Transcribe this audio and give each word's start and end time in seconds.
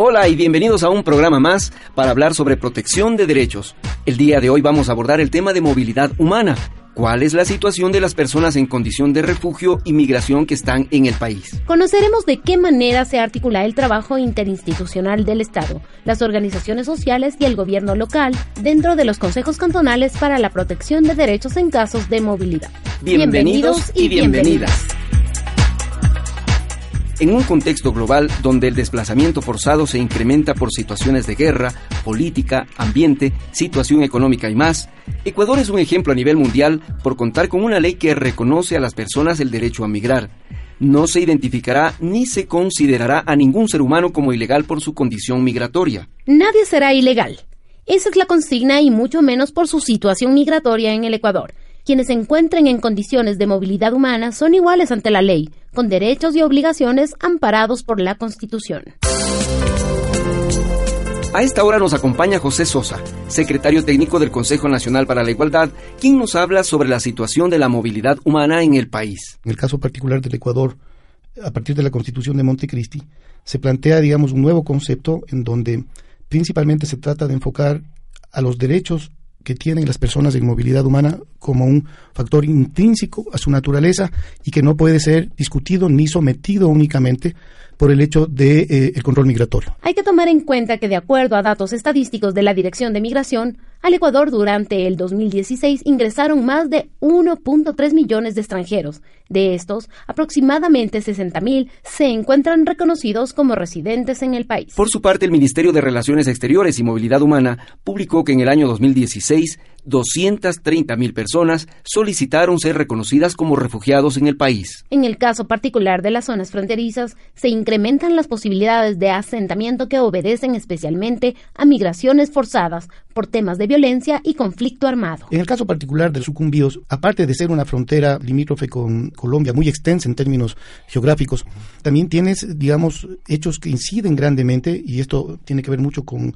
Hola 0.00 0.28
y 0.28 0.36
bienvenidos 0.36 0.84
a 0.84 0.90
un 0.90 1.02
programa 1.02 1.40
más 1.40 1.72
para 1.96 2.12
hablar 2.12 2.32
sobre 2.32 2.56
protección 2.56 3.16
de 3.16 3.26
derechos. 3.26 3.74
El 4.06 4.16
día 4.16 4.38
de 4.38 4.48
hoy 4.48 4.60
vamos 4.60 4.88
a 4.88 4.92
abordar 4.92 5.20
el 5.20 5.28
tema 5.28 5.52
de 5.52 5.60
movilidad 5.60 6.12
humana. 6.18 6.54
¿Cuál 6.94 7.24
es 7.24 7.34
la 7.34 7.44
situación 7.44 7.90
de 7.90 8.00
las 8.00 8.14
personas 8.14 8.54
en 8.54 8.66
condición 8.66 9.12
de 9.12 9.22
refugio 9.22 9.80
y 9.84 9.92
migración 9.92 10.46
que 10.46 10.54
están 10.54 10.86
en 10.92 11.06
el 11.06 11.14
país? 11.14 11.60
Conoceremos 11.66 12.26
de 12.26 12.36
qué 12.36 12.56
manera 12.56 13.04
se 13.06 13.18
articula 13.18 13.64
el 13.64 13.74
trabajo 13.74 14.18
interinstitucional 14.18 15.24
del 15.24 15.40
Estado, 15.40 15.82
las 16.04 16.22
organizaciones 16.22 16.86
sociales 16.86 17.34
y 17.40 17.46
el 17.46 17.56
gobierno 17.56 17.96
local 17.96 18.36
dentro 18.62 18.94
de 18.94 19.04
los 19.04 19.18
consejos 19.18 19.56
cantonales 19.56 20.16
para 20.16 20.38
la 20.38 20.50
protección 20.50 21.02
de 21.02 21.16
derechos 21.16 21.56
en 21.56 21.70
casos 21.70 22.08
de 22.08 22.20
movilidad. 22.20 22.70
Bienvenidos, 23.02 23.90
y 23.96 24.06
bienvenidas. 24.06 24.97
En 27.20 27.34
un 27.34 27.42
contexto 27.42 27.92
global 27.92 28.30
donde 28.42 28.68
el 28.68 28.76
desplazamiento 28.76 29.42
forzado 29.42 29.88
se 29.88 29.98
incrementa 29.98 30.54
por 30.54 30.70
situaciones 30.70 31.26
de 31.26 31.34
guerra, 31.34 31.72
política, 32.04 32.68
ambiente, 32.76 33.32
situación 33.50 34.04
económica 34.04 34.48
y 34.48 34.54
más, 34.54 34.88
Ecuador 35.24 35.58
es 35.58 35.68
un 35.68 35.80
ejemplo 35.80 36.12
a 36.12 36.16
nivel 36.16 36.36
mundial 36.36 36.80
por 37.02 37.16
contar 37.16 37.48
con 37.48 37.64
una 37.64 37.80
ley 37.80 37.94
que 37.94 38.14
reconoce 38.14 38.76
a 38.76 38.80
las 38.80 38.94
personas 38.94 39.40
el 39.40 39.50
derecho 39.50 39.82
a 39.82 39.88
migrar. 39.88 40.30
No 40.78 41.08
se 41.08 41.18
identificará 41.18 41.94
ni 41.98 42.24
se 42.24 42.46
considerará 42.46 43.24
a 43.26 43.34
ningún 43.34 43.68
ser 43.68 43.82
humano 43.82 44.12
como 44.12 44.32
ilegal 44.32 44.62
por 44.62 44.80
su 44.80 44.94
condición 44.94 45.42
migratoria. 45.42 46.08
Nadie 46.24 46.66
será 46.66 46.94
ilegal. 46.94 47.40
Esa 47.84 48.10
es 48.10 48.16
la 48.16 48.26
consigna 48.26 48.80
y 48.80 48.92
mucho 48.92 49.22
menos 49.22 49.50
por 49.50 49.66
su 49.66 49.80
situación 49.80 50.34
migratoria 50.34 50.94
en 50.94 51.02
el 51.02 51.14
Ecuador. 51.14 51.52
Quienes 51.88 52.08
se 52.08 52.12
encuentren 52.12 52.66
en 52.66 52.82
condiciones 52.82 53.38
de 53.38 53.46
movilidad 53.46 53.94
humana 53.94 54.30
son 54.32 54.52
iguales 54.52 54.92
ante 54.92 55.10
la 55.10 55.22
ley, 55.22 55.48
con 55.72 55.88
derechos 55.88 56.36
y 56.36 56.42
obligaciones 56.42 57.14
amparados 57.18 57.82
por 57.82 57.98
la 57.98 58.16
Constitución. 58.16 58.82
A 61.32 61.42
esta 61.42 61.64
hora 61.64 61.78
nos 61.78 61.94
acompaña 61.94 62.40
José 62.40 62.66
Sosa, 62.66 63.02
secretario 63.28 63.86
técnico 63.86 64.18
del 64.18 64.30
Consejo 64.30 64.68
Nacional 64.68 65.06
para 65.06 65.22
la 65.22 65.30
Igualdad, 65.30 65.70
quien 65.98 66.18
nos 66.18 66.34
habla 66.34 66.62
sobre 66.62 66.90
la 66.90 67.00
situación 67.00 67.48
de 67.48 67.58
la 67.58 67.70
movilidad 67.70 68.18
humana 68.22 68.62
en 68.62 68.74
el 68.74 68.90
país. 68.90 69.38
En 69.42 69.52
el 69.52 69.56
caso 69.56 69.78
particular 69.78 70.20
del 70.20 70.34
Ecuador, 70.34 70.76
a 71.42 71.50
partir 71.52 71.74
de 71.74 71.84
la 71.84 71.90
Constitución 71.90 72.36
de 72.36 72.42
Montecristi, 72.42 73.02
se 73.44 73.58
plantea, 73.58 74.00
digamos, 74.00 74.32
un 74.32 74.42
nuevo 74.42 74.62
concepto 74.62 75.22
en 75.28 75.42
donde 75.42 75.84
principalmente 76.28 76.84
se 76.84 76.98
trata 76.98 77.26
de 77.26 77.32
enfocar 77.32 77.80
a 78.30 78.42
los 78.42 78.58
derechos 78.58 79.10
que 79.48 79.54
tienen 79.54 79.86
las 79.86 79.96
personas 79.96 80.34
en 80.34 80.44
movilidad 80.44 80.84
humana 80.84 81.18
como 81.38 81.64
un 81.64 81.88
factor 82.12 82.44
intrínseco 82.44 83.24
a 83.32 83.38
su 83.38 83.50
naturaleza 83.50 84.12
y 84.44 84.50
que 84.50 84.62
no 84.62 84.76
puede 84.76 85.00
ser 85.00 85.30
discutido 85.38 85.88
ni 85.88 86.06
sometido 86.06 86.68
únicamente 86.68 87.34
por 87.78 87.90
el 87.90 88.02
hecho 88.02 88.26
de 88.26 88.60
eh, 88.60 88.92
el 88.94 89.02
control 89.02 89.24
migratorio. 89.24 89.74
Hay 89.80 89.94
que 89.94 90.02
tomar 90.02 90.28
en 90.28 90.40
cuenta 90.40 90.76
que 90.76 90.86
de 90.86 90.96
acuerdo 90.96 91.34
a 91.34 91.40
datos 91.40 91.72
estadísticos 91.72 92.34
de 92.34 92.42
la 92.42 92.52
Dirección 92.52 92.92
de 92.92 93.00
Migración, 93.00 93.56
al 93.82 93.94
Ecuador 93.94 94.30
durante 94.30 94.86
el 94.86 94.96
2016 94.96 95.82
ingresaron 95.84 96.44
más 96.44 96.68
de 96.70 96.90
1.3 97.00 97.92
millones 97.92 98.34
de 98.34 98.40
extranjeros. 98.40 99.02
De 99.28 99.54
estos, 99.54 99.88
aproximadamente 100.06 101.00
60.000 101.00 101.68
se 101.82 102.06
encuentran 102.06 102.64
reconocidos 102.64 103.32
como 103.34 103.54
residentes 103.54 104.22
en 104.22 104.34
el 104.34 104.46
país. 104.46 104.74
Por 104.74 104.88
su 104.88 105.02
parte, 105.02 105.26
el 105.26 105.30
Ministerio 105.30 105.72
de 105.72 105.80
Relaciones 105.80 106.28
Exteriores 106.28 106.78
y 106.78 106.82
Movilidad 106.82 107.22
Humana 107.22 107.58
publicó 107.84 108.24
que 108.24 108.32
en 108.32 108.40
el 108.40 108.48
año 108.48 108.66
2016 108.68 109.58
230.000 109.88 111.12
personas 111.12 111.68
solicitaron 111.84 112.58
ser 112.58 112.76
reconocidas 112.76 113.34
como 113.34 113.56
refugiados 113.56 114.16
en 114.16 114.26
el 114.26 114.36
país. 114.36 114.84
En 114.90 115.04
el 115.04 115.18
caso 115.18 115.46
particular 115.46 116.02
de 116.02 116.10
las 116.10 116.26
zonas 116.26 116.50
fronterizas, 116.50 117.16
se 117.34 117.48
incrementan 117.48 118.16
las 118.16 118.28
posibilidades 118.28 118.98
de 118.98 119.10
asentamiento 119.10 119.88
que 119.88 119.98
obedecen 119.98 120.54
especialmente 120.54 121.36
a 121.54 121.64
migraciones 121.64 122.30
forzadas 122.30 122.88
por 123.14 123.26
temas 123.26 123.58
de 123.58 123.66
violencia 123.66 124.20
y 124.22 124.34
conflicto 124.34 124.86
armado. 124.86 125.26
En 125.30 125.40
el 125.40 125.46
caso 125.46 125.66
particular 125.66 126.12
de 126.12 126.22
Sucumbíos, 126.22 126.80
aparte 126.88 127.26
de 127.26 127.34
ser 127.34 127.50
una 127.50 127.64
frontera 127.64 128.18
limítrofe 128.18 128.68
con 128.68 129.10
Colombia 129.10 129.52
muy 129.52 129.68
extensa 129.68 130.08
en 130.08 130.14
términos 130.14 130.56
geográficos, 130.86 131.44
también 131.82 132.08
tienes, 132.08 132.58
digamos, 132.58 133.08
hechos 133.26 133.58
que 133.58 133.70
inciden 133.70 134.14
grandemente, 134.14 134.80
y 134.84 135.00
esto 135.00 135.38
tiene 135.44 135.62
que 135.62 135.70
ver 135.70 135.80
mucho 135.80 136.04
con 136.04 136.34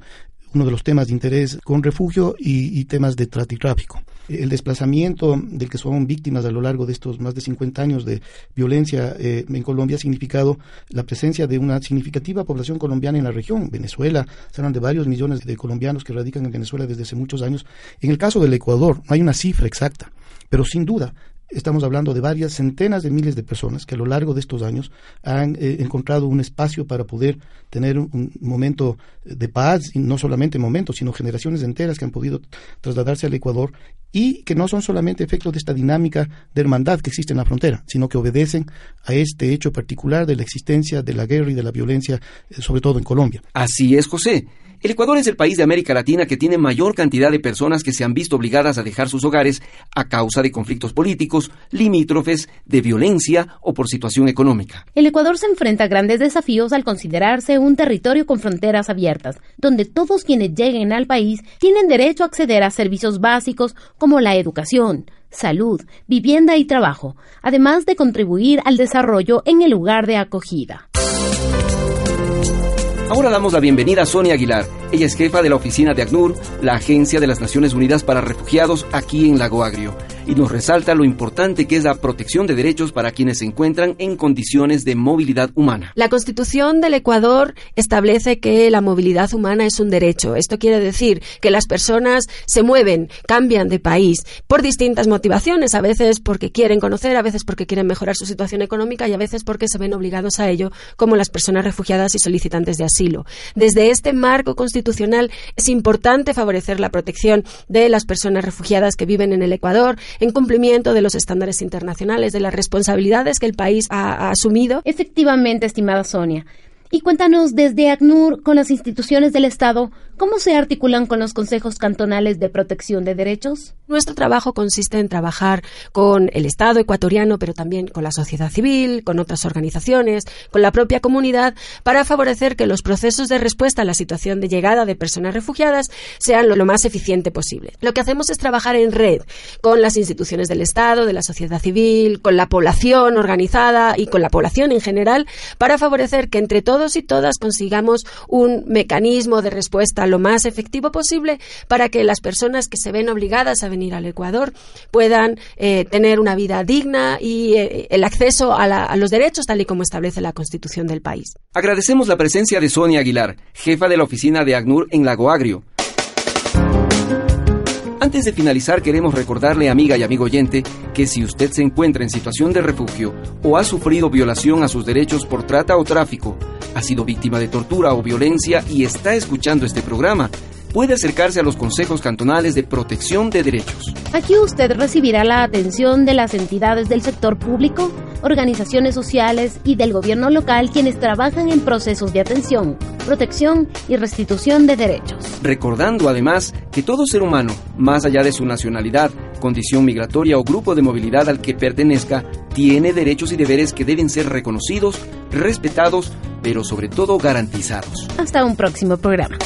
uno 0.53 0.65
de 0.65 0.71
los 0.71 0.83
temas 0.83 1.07
de 1.07 1.13
interés 1.13 1.59
con 1.63 1.83
refugio 1.83 2.35
y, 2.37 2.83
temas 2.85 3.15
de 3.15 3.27
tráfico. 3.27 4.01
El 4.27 4.49
desplazamiento 4.49 5.39
del 5.41 5.69
que 5.69 5.77
son 5.77 6.05
víctimas 6.05 6.45
a 6.45 6.51
lo 6.51 6.61
largo 6.61 6.85
de 6.85 6.93
estos 6.93 7.19
más 7.19 7.35
de 7.35 7.41
50 7.41 7.81
años 7.81 8.05
de 8.05 8.21
violencia 8.55 9.15
eh, 9.19 9.45
en 9.47 9.63
Colombia 9.63 9.95
ha 9.95 9.99
significado 9.99 10.57
la 10.89 11.03
presencia 11.03 11.47
de 11.47 11.57
una 11.57 11.81
significativa 11.81 12.43
población 12.43 12.77
colombiana 12.77 13.17
en 13.17 13.23
la 13.23 13.31
región. 13.31 13.69
Venezuela, 13.69 14.25
se 14.51 14.61
hablan 14.61 14.73
de 14.73 14.79
varios 14.79 15.07
millones 15.07 15.41
de 15.41 15.57
colombianos 15.57 16.03
que 16.03 16.13
radican 16.13 16.45
en 16.45 16.51
Venezuela 16.51 16.85
desde 16.85 17.03
hace 17.03 17.15
muchos 17.15 17.41
años. 17.41 17.65
En 18.01 18.11
el 18.11 18.17
caso 18.17 18.39
del 18.39 18.53
Ecuador, 18.53 18.97
no 18.97 19.13
hay 19.13 19.21
una 19.21 19.33
cifra 19.33 19.67
exacta, 19.67 20.11
pero 20.49 20.63
sin 20.65 20.85
duda 20.85 21.13
estamos 21.53 21.83
hablando 21.83 22.13
de 22.13 22.21
varias 22.21 22.53
centenas 22.53 23.03
de 23.03 23.11
miles 23.11 23.35
de 23.35 23.43
personas 23.43 23.85
que 23.85 23.95
a 23.95 23.97
lo 23.97 24.05
largo 24.05 24.33
de 24.33 24.39
estos 24.39 24.61
años 24.61 24.91
han 25.23 25.55
eh, 25.55 25.77
encontrado 25.79 26.27
un 26.27 26.39
espacio 26.39 26.85
para 26.85 27.05
poder 27.05 27.37
tener 27.69 27.97
un, 27.97 28.31
momento 28.39 28.97
de 29.23 29.47
paz, 29.47 29.81
y 29.93 29.99
no 29.99 30.17
solamente 30.17 30.59
momentos, 30.59 30.97
sino 30.97 31.13
generaciones 31.13 31.63
enteras 31.63 31.97
que 31.97 32.05
han 32.05 32.11
podido 32.11 32.41
trasladarse 32.81 33.25
al 33.25 33.33
Ecuador 33.33 33.71
y 34.11 34.43
que 34.43 34.55
no 34.55 34.67
son 34.67 34.81
solamente 34.81 35.23
efectos 35.23 35.53
de 35.53 35.57
esta 35.57 35.73
dinámica 35.73 36.29
de 36.53 36.61
hermandad 36.61 36.99
que 36.99 37.09
existe 37.09 37.33
en 37.33 37.37
la 37.37 37.45
frontera, 37.45 37.83
sino 37.87 38.09
que 38.09 38.17
obedecen 38.17 38.67
a 39.05 39.13
este 39.13 39.53
hecho 39.53 39.71
particular 39.71 40.25
de 40.25 40.35
la 40.35 40.43
existencia 40.43 41.01
de 41.01 41.13
la 41.13 41.25
guerra 41.25 41.51
y 41.51 41.55
de 41.55 41.63
la 41.63 41.71
violencia, 41.71 42.19
eh, 42.49 42.61
sobre 42.61 42.81
todo 42.81 42.99
en 42.99 43.03
Colombia. 43.03 43.41
Así 43.53 43.95
es, 43.95 44.07
José. 44.07 44.45
El 44.83 44.91
Ecuador 44.91 45.17
es 45.17 45.27
el 45.27 45.37
país 45.37 45.55
de 45.55 45.63
América 45.63 45.93
Latina 45.93 46.25
que 46.25 46.35
tiene 46.35 46.57
mayor 46.57 46.93
cantidad 46.93 47.31
de 47.31 47.39
personas 47.39 47.83
que 47.83 47.93
se 47.93 48.03
han 48.03 48.13
visto 48.13 48.35
obligadas 48.35 48.77
a 48.77 48.83
dejar 48.83 49.07
sus 49.07 49.23
hogares 49.23 49.61
a 49.95 50.09
causa 50.09 50.41
de 50.41 50.51
conflictos 50.51 50.91
políticos, 50.91 51.51
limítrofes, 51.71 52.49
de 52.65 52.81
violencia 52.81 53.59
o 53.61 53.73
por 53.73 53.87
situación 53.87 54.27
económica. 54.27 54.85
El 54.93 55.05
Ecuador 55.05 55.37
se 55.37 55.45
enfrenta 55.45 55.85
a 55.85 55.87
grandes 55.87 56.19
desafíos 56.19 56.73
al 56.73 56.83
considerarse 56.83 57.59
un 57.59 57.77
territorio 57.77 58.25
con 58.25 58.41
fronteras 58.41 58.89
abiertas, 58.89 59.37
donde 59.57 59.85
todos 59.85 60.25
quienes 60.25 60.53
lleguen 60.53 60.91
al 60.91 61.07
país 61.07 61.39
tienen 61.59 61.87
derecho 61.87 62.23
a 62.23 62.27
acceder 62.27 62.61
a 62.61 62.69
servicios 62.69 63.21
básicos 63.21 63.77
como 63.97 64.19
la 64.19 64.35
educación, 64.35 65.09
salud, 65.29 65.81
vivienda 66.07 66.57
y 66.57 66.65
trabajo, 66.65 67.15
además 67.41 67.85
de 67.85 67.95
contribuir 67.95 68.59
al 68.65 68.75
desarrollo 68.75 69.43
en 69.45 69.61
el 69.61 69.71
lugar 69.71 70.07
de 70.07 70.17
acogida. 70.17 70.89
Ahora 73.13 73.29
damos 73.29 73.53
la 73.53 73.59
bienvenida 73.59 74.01
a 74.01 74.05
Sonia 74.07 74.33
Aguilar. 74.33 74.65
Ella 74.93 75.07
es 75.07 75.15
jefa 75.15 75.41
de 75.41 75.49
la 75.49 75.55
oficina 75.55 75.95
de 75.95 76.03
ACNUR, 76.03 76.35
la 76.61 76.75
Agencia 76.75 77.19
de 77.19 77.25
las 77.25 77.41
Naciones 77.41 77.73
Unidas 77.73 78.03
para 78.03 78.21
Refugiados 78.21 78.85
aquí 78.91 79.27
en 79.27 79.39
Lago 79.39 79.63
Agrio 79.63 79.97
y 80.27 80.35
nos 80.35 80.51
resalta 80.51 80.93
lo 80.93 81.03
importante 81.03 81.67
que 81.67 81.77
es 81.77 81.83
la 81.83 81.95
protección 81.95 82.47
de 82.47 82.55
derechos 82.55 82.91
para 82.91 83.11
quienes 83.11 83.39
se 83.39 83.45
encuentran 83.45 83.95
en 83.97 84.15
condiciones 84.15 84.85
de 84.85 84.95
movilidad 84.95 85.49
humana. 85.55 85.91
La 85.95 86.09
Constitución 86.09 86.79
del 86.79 86.93
Ecuador 86.93 87.55
establece 87.75 88.39
que 88.39 88.69
la 88.69 88.81
movilidad 88.81 89.33
humana 89.33 89.65
es 89.65 89.79
un 89.79 89.89
derecho. 89.89 90.35
Esto 90.35 90.59
quiere 90.59 90.79
decir 90.79 91.23
que 91.41 91.51
las 91.51 91.65
personas 91.65 92.27
se 92.45 92.61
mueven, 92.61 93.09
cambian 93.27 93.69
de 93.69 93.79
país 93.79 94.23
por 94.47 94.61
distintas 94.61 95.07
motivaciones, 95.07 95.73
a 95.73 95.81
veces 95.81 96.19
porque 96.19 96.51
quieren 96.51 96.79
conocer, 96.79 97.17
a 97.17 97.23
veces 97.23 97.43
porque 97.43 97.65
quieren 97.65 97.87
mejorar 97.87 98.15
su 98.15 98.27
situación 98.27 98.61
económica 98.61 99.07
y 99.07 99.13
a 99.13 99.17
veces 99.17 99.43
porque 99.43 99.67
se 99.67 99.79
ven 99.79 99.93
obligados 99.93 100.39
a 100.39 100.49
ello, 100.51 100.71
como 100.97 101.15
las 101.15 101.31
personas 101.31 101.65
refugiadas 101.65 102.13
y 102.13 102.19
solicitantes 102.19 102.77
de 102.77 102.85
asilo. 102.85 103.25
Desde 103.55 103.89
este 103.89 104.13
marco 104.13 104.55
constitucional 104.55 104.82
es 105.55 105.69
importante 105.69 106.33
favorecer 106.33 106.79
la 106.79 106.89
protección 106.89 107.43
de 107.67 107.89
las 107.89 108.05
personas 108.05 108.43
refugiadas 108.43 108.95
que 108.95 109.05
viven 109.05 109.33
en 109.33 109.41
el 109.41 109.53
Ecuador, 109.53 109.97
en 110.19 110.31
cumplimiento 110.31 110.93
de 110.93 111.01
los 111.01 111.15
estándares 111.15 111.61
internacionales, 111.61 112.33
de 112.33 112.39
las 112.39 112.53
responsabilidades 112.53 113.39
que 113.39 113.45
el 113.45 113.53
país 113.53 113.87
ha, 113.89 114.29
asumido. 114.29 114.81
Efectivamente, 114.85 115.65
estimada 115.65 116.03
Sonia. 116.03 116.45
Y 116.91 117.01
cuéntanos 117.01 117.55
desde 117.55 117.89
ACNUR, 117.89 118.43
con 118.43 118.55
las 118.55 118.69
instituciones 118.69 119.33
del 119.33 119.45
Estado, 119.45 119.91
¿Cómo 120.23 120.39
se 120.39 120.55
articulan 120.55 121.05
con 121.05 121.19
los 121.19 121.33
consejos 121.33 121.77
cantonales 121.77 122.39
de 122.39 122.47
protección 122.47 123.03
de 123.03 123.13
derechos? 123.13 123.73
Nuestro 123.89 124.15
trabajo 124.15 124.53
consiste 124.53 124.97
en 124.97 125.09
trabajar 125.09 125.63
con 125.91 126.29
el 126.31 126.45
Estado 126.45 126.79
ecuatoriano, 126.79 127.37
pero 127.37 127.53
también 127.53 127.89
con 127.89 128.03
la 128.03 128.13
sociedad 128.13 128.49
civil, 128.49 129.03
con 129.03 129.19
otras 129.19 129.43
organizaciones, 129.43 130.23
con 130.49 130.61
la 130.61 130.71
propia 130.71 131.01
comunidad, 131.01 131.55
para 131.83 132.05
favorecer 132.05 132.55
que 132.55 132.67
los 132.67 132.81
procesos 132.83 133.27
de 133.27 133.37
respuesta 133.37 133.81
a 133.81 133.85
la 133.85 133.93
situación 133.93 134.39
de 134.39 134.47
llegada 134.47 134.85
de 134.85 134.95
personas 134.95 135.33
refugiadas 135.33 135.91
sean 136.19 136.47
lo, 136.47 136.55
más 136.65 136.85
eficiente 136.85 137.29
posible. 137.29 137.73
Lo 137.81 137.93
que 137.93 137.99
hacemos 137.99 138.29
es 138.29 138.37
trabajar 138.37 138.77
en 138.77 138.93
red 138.93 139.23
con 139.59 139.81
las 139.81 139.97
instituciones 139.97 140.47
del 140.47 140.61
Estado, 140.61 141.05
de 141.05 141.11
la 141.11 141.21
sociedad 141.21 141.61
civil, 141.61 142.21
con 142.21 142.37
la 142.37 142.47
población 142.47 143.17
organizada 143.17 143.95
y 143.97 144.07
con 144.07 144.21
la 144.21 144.29
población 144.29 144.71
en 144.71 144.79
general, 144.79 145.27
para 145.57 145.77
favorecer 145.77 146.29
que 146.29 146.37
entre 146.37 146.61
todos 146.61 146.95
y 146.95 147.03
todas 147.03 147.37
consigamos 147.37 148.05
un 148.29 148.63
mecanismo 148.67 149.41
de 149.41 149.49
respuesta 149.49 150.12
lo 150.13 150.19
más 150.19 150.45
efectivo 150.45 150.91
posible 150.91 151.39
para 151.67 151.89
que 151.89 152.03
las 152.03 152.21
personas 152.21 152.67
que 152.67 152.77
se 152.77 152.91
ven 152.91 153.09
obligadas 153.09 153.63
a 153.63 153.69
venir 153.69 153.95
al 153.95 154.05
Ecuador 154.05 154.53
puedan 154.91 155.39
eh, 155.57 155.85
tener 155.85 156.19
una 156.19 156.35
vida 156.35 156.63
digna 156.63 157.17
y 157.19 157.55
eh, 157.55 157.87
el 157.89 158.03
acceso 158.03 158.53
a, 158.53 158.65
a 158.65 158.95
los 158.95 159.09
derechos 159.09 159.47
tal 159.47 159.59
y 159.59 159.65
como 159.65 159.81
establece 159.81 160.21
la 160.21 160.31
Constitución 160.31 160.85
del 160.85 161.01
país. 161.01 161.33
Agradecemos 161.55 162.07
la 162.07 162.15
presencia 162.15 162.59
de 162.59 162.69
Sonia 162.69 162.99
Aguilar, 162.99 163.37
jefa 163.53 163.87
de 163.87 163.97
la 163.97 164.03
oficina 164.03 164.45
de 164.45 164.55
ACNUR 164.55 164.87
en 164.91 165.03
Lago 165.03 165.31
Agrio. 165.31 165.63
Antes 168.03 168.25
de 168.25 168.33
finalizar, 168.33 168.81
queremos 168.81 169.15
recordarle, 169.15 169.69
amiga 169.69 169.97
y 169.97 170.03
amigo 170.03 170.25
oyente, 170.25 170.61
que 170.93 171.07
si 171.07 171.23
usted 171.23 171.51
se 171.51 171.63
encuentra 171.63 172.03
en 172.03 172.09
situación 172.09 172.51
de 172.51 172.61
refugio 172.61 173.15
o 173.41 173.57
ha 173.57 173.63
sufrido 173.63 174.09
violación 174.09 174.61
a 174.61 174.67
sus 174.67 174.85
derechos 174.85 175.25
por 175.25 175.47
trata 175.47 175.77
o 175.77 175.83
tráfico, 175.85 176.37
ha 176.75 176.81
sido 176.81 177.05
víctima 177.05 177.39
de 177.39 177.47
tortura 177.47 177.93
o 177.93 178.03
violencia 178.03 178.63
y 178.69 178.83
está 178.83 179.15
escuchando 179.15 179.65
este 179.65 179.81
programa, 179.81 180.29
puede 180.73 180.95
acercarse 180.95 181.39
a 181.39 181.43
los 181.43 181.55
consejos 181.55 182.01
cantonales 182.01 182.55
de 182.55 182.63
protección 182.63 183.29
de 183.29 183.43
derechos. 183.43 183.93
Aquí 184.11 184.35
usted 184.37 184.71
recibirá 184.75 185.23
la 185.23 185.43
atención 185.43 186.03
de 186.03 186.15
las 186.15 186.33
entidades 186.33 186.89
del 186.89 187.03
sector 187.03 187.37
público, 187.37 187.91
organizaciones 188.23 188.95
sociales 188.95 189.59
y 189.63 189.75
del 189.75 189.93
gobierno 189.93 190.29
local 190.31 190.71
quienes 190.71 190.99
trabajan 190.99 191.49
en 191.49 191.59
procesos 191.59 192.11
de 192.11 192.21
atención, 192.21 192.77
protección 193.05 193.69
y 193.87 193.97
restitución 193.97 194.65
de 194.65 194.75
derechos. 194.75 195.23
Recordando 195.43 196.09
además 196.09 196.53
que 196.71 196.81
todo 196.81 197.05
ser 197.05 197.21
humano, 197.21 197.53
más 197.77 198.05
allá 198.05 198.23
de 198.23 198.31
su 198.31 198.43
nacionalidad, 198.45 199.11
condición 199.39 199.85
migratoria 199.85 200.39
o 200.39 200.43
grupo 200.43 200.73
de 200.73 200.81
movilidad 200.81 201.29
al 201.29 201.39
que 201.39 201.53
pertenezca, 201.53 202.23
tiene 202.53 202.93
derechos 202.93 203.31
y 203.31 203.35
deberes 203.35 203.73
que 203.73 203.85
deben 203.85 204.09
ser 204.09 204.29
reconocidos, 204.29 204.99
respetados, 205.31 206.13
pero 206.43 206.63
sobre 206.63 206.89
todo 206.89 207.17
garantizados. 207.17 208.07
Hasta 208.17 208.45
un 208.45 208.55
próximo 208.55 208.97
programa. 208.97 209.37